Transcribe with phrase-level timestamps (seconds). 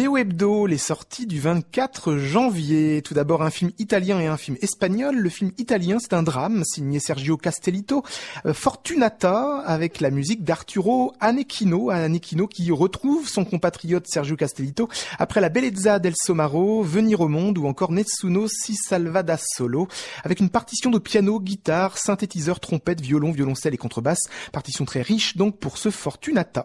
[0.00, 3.02] BO Hebdo, les sorties du 24 janvier.
[3.02, 5.14] Tout d'abord un film italien et un film espagnol.
[5.14, 8.02] Le film italien, c'est un drame signé Sergio Castellito,
[8.46, 15.42] euh, Fortunata, avec la musique d'Arturo Anechino, Anechino qui retrouve son compatriote Sergio Castellito après
[15.42, 19.86] la bellezza del Somaro, Venir au monde ou encore Nessuno si salva da solo,
[20.24, 24.30] avec une partition de piano, guitare, synthétiseur, trompette, violon, violoncelle et contrebasse.
[24.50, 26.64] Partition très riche donc pour ce Fortunata.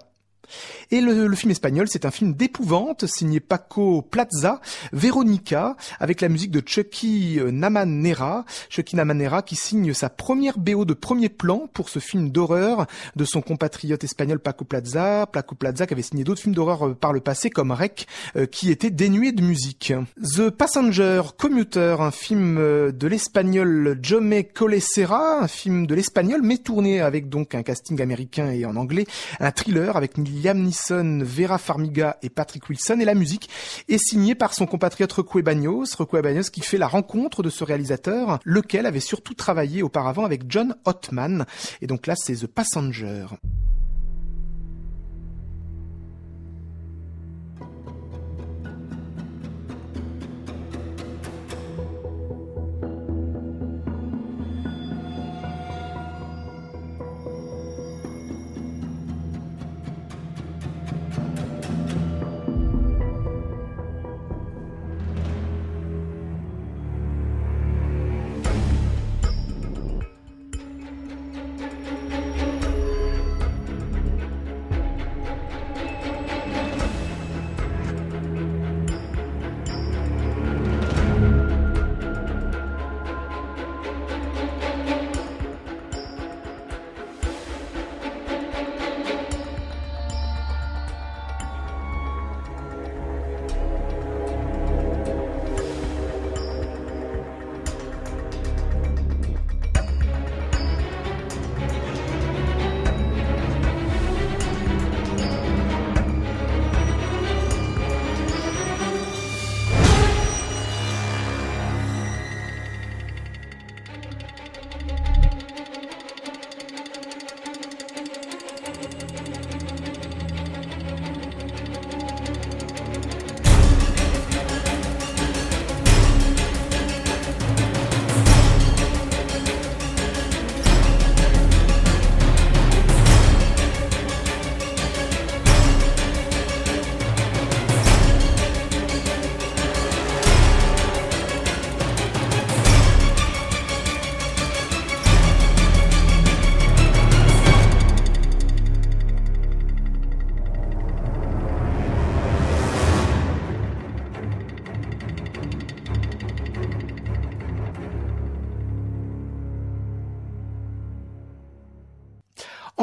[0.91, 4.62] Et le, film espagnol, c'est un film d'épouvante signé Paco Plaza,
[4.94, 10.94] Veronica, avec la musique de Chucky Namanera, Chucky Namanera qui signe sa première BO de
[10.94, 12.85] premier plan pour ce film d'horreur
[13.16, 16.93] de son compatriote espagnol Paco Plaza, Paco Plaza qui avait signé d'autres films d'horreur euh,
[16.93, 19.93] par le passé comme Rec, euh, qui était dénué de musique.
[20.21, 26.57] The Passenger, Commuter, un film euh, de l'espagnol Jome Colesera, un film de l'espagnol mais
[26.57, 29.05] tourné avec donc un casting américain et en anglais,
[29.40, 32.99] un thriller avec Liam Neeson, Vera Farmiga et Patrick Wilson.
[32.99, 33.49] Et la musique
[33.87, 35.96] est signée par son compatriote Requie Bagnos
[36.51, 41.46] qui fait la rencontre de ce réalisateur, lequel avait surtout travaillé auparavant avec John Ottman.
[41.82, 43.27] Et donc là, c'est The Passenger.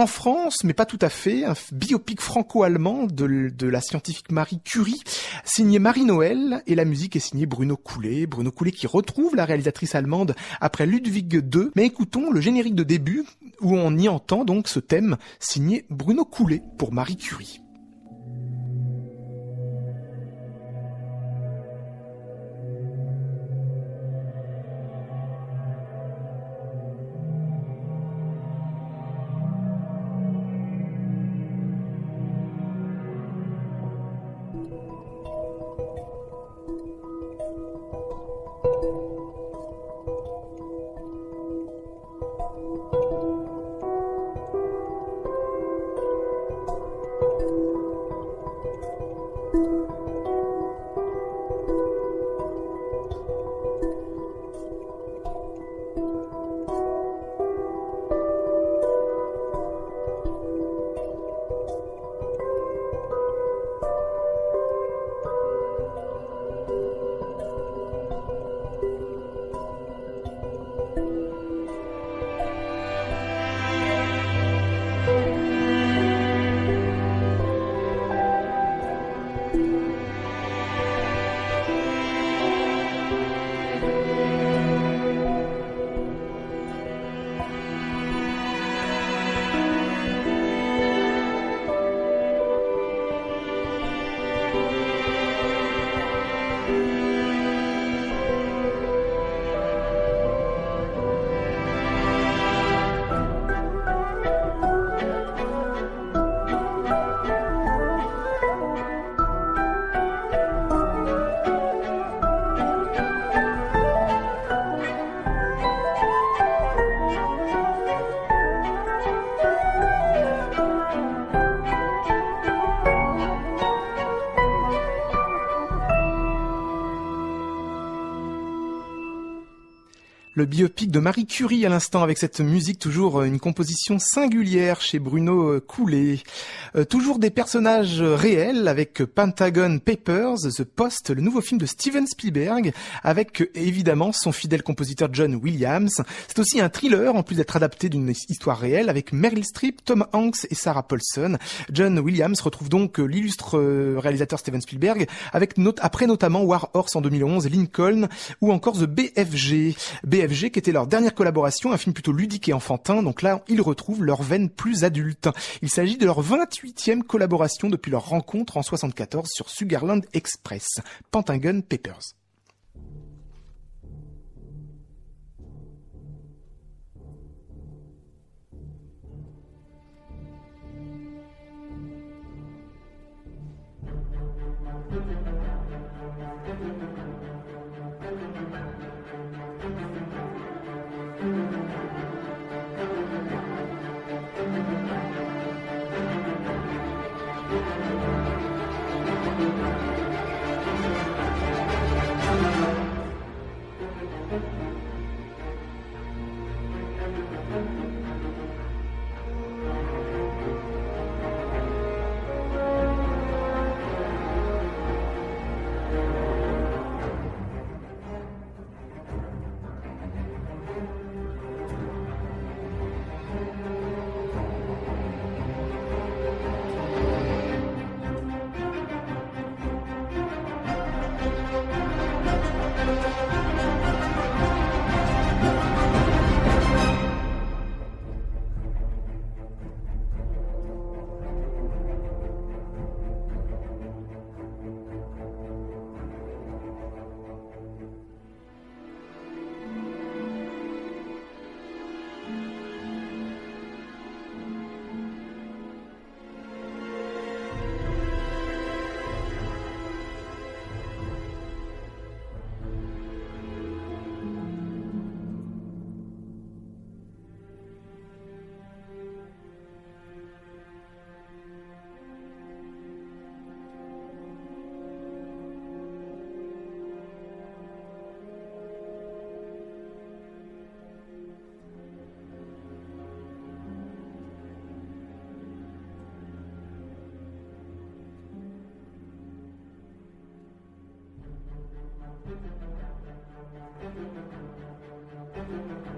[0.03, 5.01] En France, mais pas tout à fait, un biopic franco-allemand de, la scientifique Marie Curie,
[5.45, 8.27] signé Marie Noël, et la musique est signée Bruno Coulet.
[8.27, 11.71] Bruno Coulet qui retrouve la réalisatrice allemande après Ludwig II.
[11.77, 13.23] Mais écoutons le générique de début,
[13.61, 17.62] où on y entend donc ce thème signé Bruno Coulet pour Marie Curie.
[130.43, 134.81] Le biopic de Marie Curie à l'instant avec cette musique, toujours euh, une composition singulière
[134.81, 136.19] chez Bruno euh, Coulet.
[136.77, 142.07] Euh, toujours des personnages réels avec Pentagon Papers, The Post, le nouveau film de Steven
[142.07, 142.73] Spielberg
[143.03, 146.03] avec évidemment son fidèle compositeur John Williams.
[146.29, 150.07] C'est aussi un thriller en plus d'être adapté d'une histoire réelle avec Meryl Streep, Tom
[150.13, 151.37] Hanks et Sarah Paulson.
[151.71, 153.59] John Williams retrouve donc l'illustre
[153.99, 158.09] réalisateur Steven Spielberg avec après notamment War Horse en 2011, Lincoln
[158.41, 159.77] ou encore The BFG.
[160.05, 163.61] BFG qui était leur dernière collaboration, un film plutôt ludique et enfantin, donc là ils
[163.61, 165.29] retrouvent leur veine plus adulte.
[165.61, 166.21] Il s'agit de leur
[166.63, 170.67] 28e collaboration depuis leur rencontre en 74 sur Sugarland Express,
[171.11, 172.22] Pentagon Papers.
[295.69, 295.92] thank you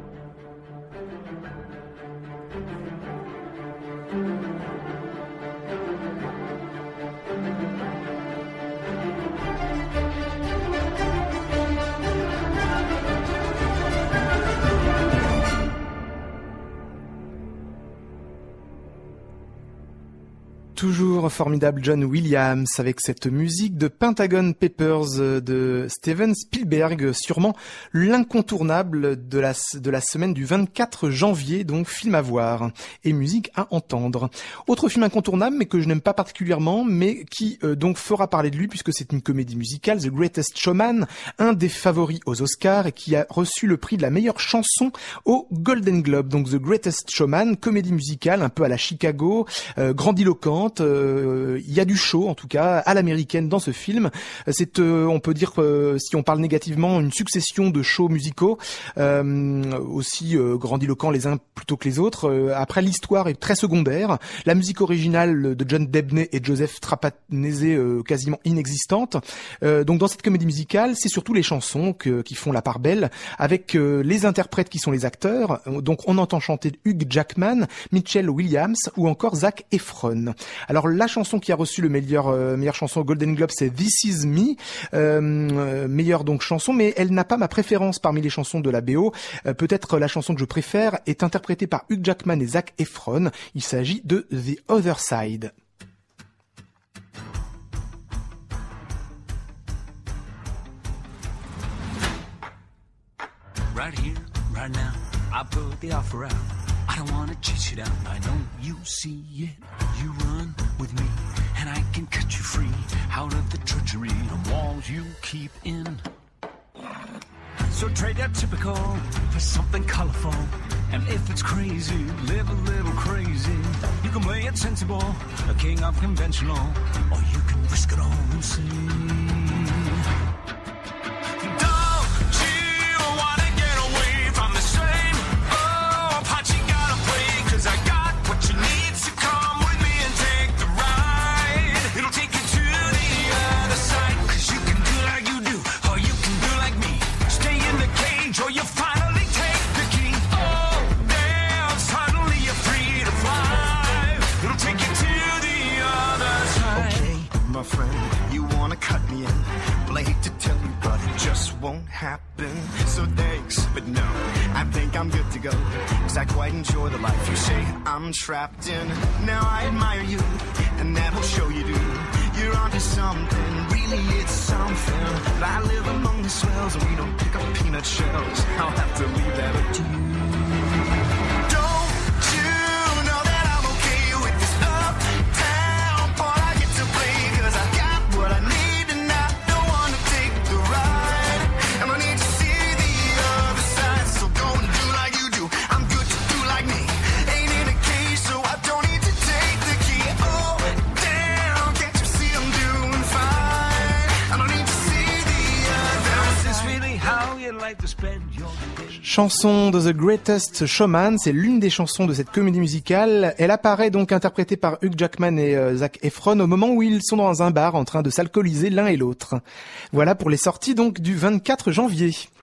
[20.84, 27.56] toujours formidable John Williams avec cette musique de Pentagon Papers de Steven Spielberg, sûrement
[27.94, 32.70] l'incontournable de la, de la semaine du 24 janvier, donc film à voir
[33.03, 34.29] et musique à entendre.
[34.67, 38.50] Autre film incontournable, mais que je n'aime pas particulièrement, mais qui euh, donc fera parler
[38.50, 41.06] de lui puisque c'est une comédie musicale, The Greatest Showman,
[41.38, 44.93] un des favoris aux Oscars et qui a reçu le prix de la meilleure chanson
[45.24, 46.29] au Golden Globe.
[46.29, 49.46] Donc The Greatest Showman, comédie musicale un peu à la Chicago,
[49.79, 53.70] euh, grandiloquente, euh, il y a du show en tout cas à l'américaine dans ce
[53.70, 54.10] film.
[54.50, 58.58] C'est, euh, on peut dire, euh, si on parle négativement, une succession de shows musicaux
[58.96, 62.52] aussi grandiloquents les uns plutôt que les autres.
[62.54, 64.19] après, l'histoire est très secondaire.
[64.46, 67.64] La musique originale de John Debney et Joseph Trapanese
[68.06, 69.16] quasiment inexistante.
[69.62, 73.74] donc dans cette comédie musicale, c'est surtout les chansons qui font la part belle, avec
[73.74, 75.60] les interprètes qui sont les acteurs.
[75.66, 80.34] Donc on entend chanter Hugh Jackman, Mitchell Williams ou encore Zach Efron.
[80.69, 84.05] Alors la chanson qui a reçu le meilleur euh, meilleure chanson Golden Globe, c'est This
[84.05, 84.55] Is Me,
[84.94, 88.81] euh, meilleure donc chanson, mais elle n'a pas ma préférence parmi les chansons de la
[88.81, 89.13] BO.
[89.47, 93.31] Euh, peut-être la chanson que je préfère est interprétée par Hugh Jackman et Zac Efron.
[93.55, 95.53] Il s'agit de The Other Side.
[103.75, 104.15] Right here,
[104.55, 104.93] right now,
[105.33, 106.64] I put the offer out.
[106.88, 107.96] I don't wanna chase you down.
[108.06, 109.50] I know you see it.
[110.03, 111.06] You run with me,
[111.58, 112.76] and I can cut you free
[113.10, 116.00] out of the treachery of walls you keep in.
[117.70, 118.76] So trade that typical
[119.31, 120.34] for something colorful.
[120.93, 123.58] And if it's crazy, live a little crazy.
[124.05, 125.05] You can play it sensible,
[125.48, 126.56] a king of conventional,
[127.10, 129.44] or you can risk it all and see.
[162.05, 162.55] Happen.
[162.87, 164.06] So thanks, but no,
[164.61, 165.55] I think I'm good to go.
[166.05, 168.87] Cause I quite enjoy the life you say I'm trapped in.
[169.25, 170.20] Now I admire you,
[170.81, 171.81] and that'll show you do.
[172.39, 175.06] You're onto something, really it's something.
[175.41, 178.14] But I live among the swells, and we don't pick up peanut shells.
[209.03, 213.34] Chanson de The Greatest Showman, c'est l'une des chansons de cette comédie musicale.
[213.36, 217.03] Elle apparaît donc interprétée par Hugh Jackman et euh, Zac Efron au moment où ils
[217.03, 219.34] sont dans un bar en train de s'alcooliser l'un et l'autre.
[219.93, 222.12] Voilà pour les sorties donc du 24 janvier.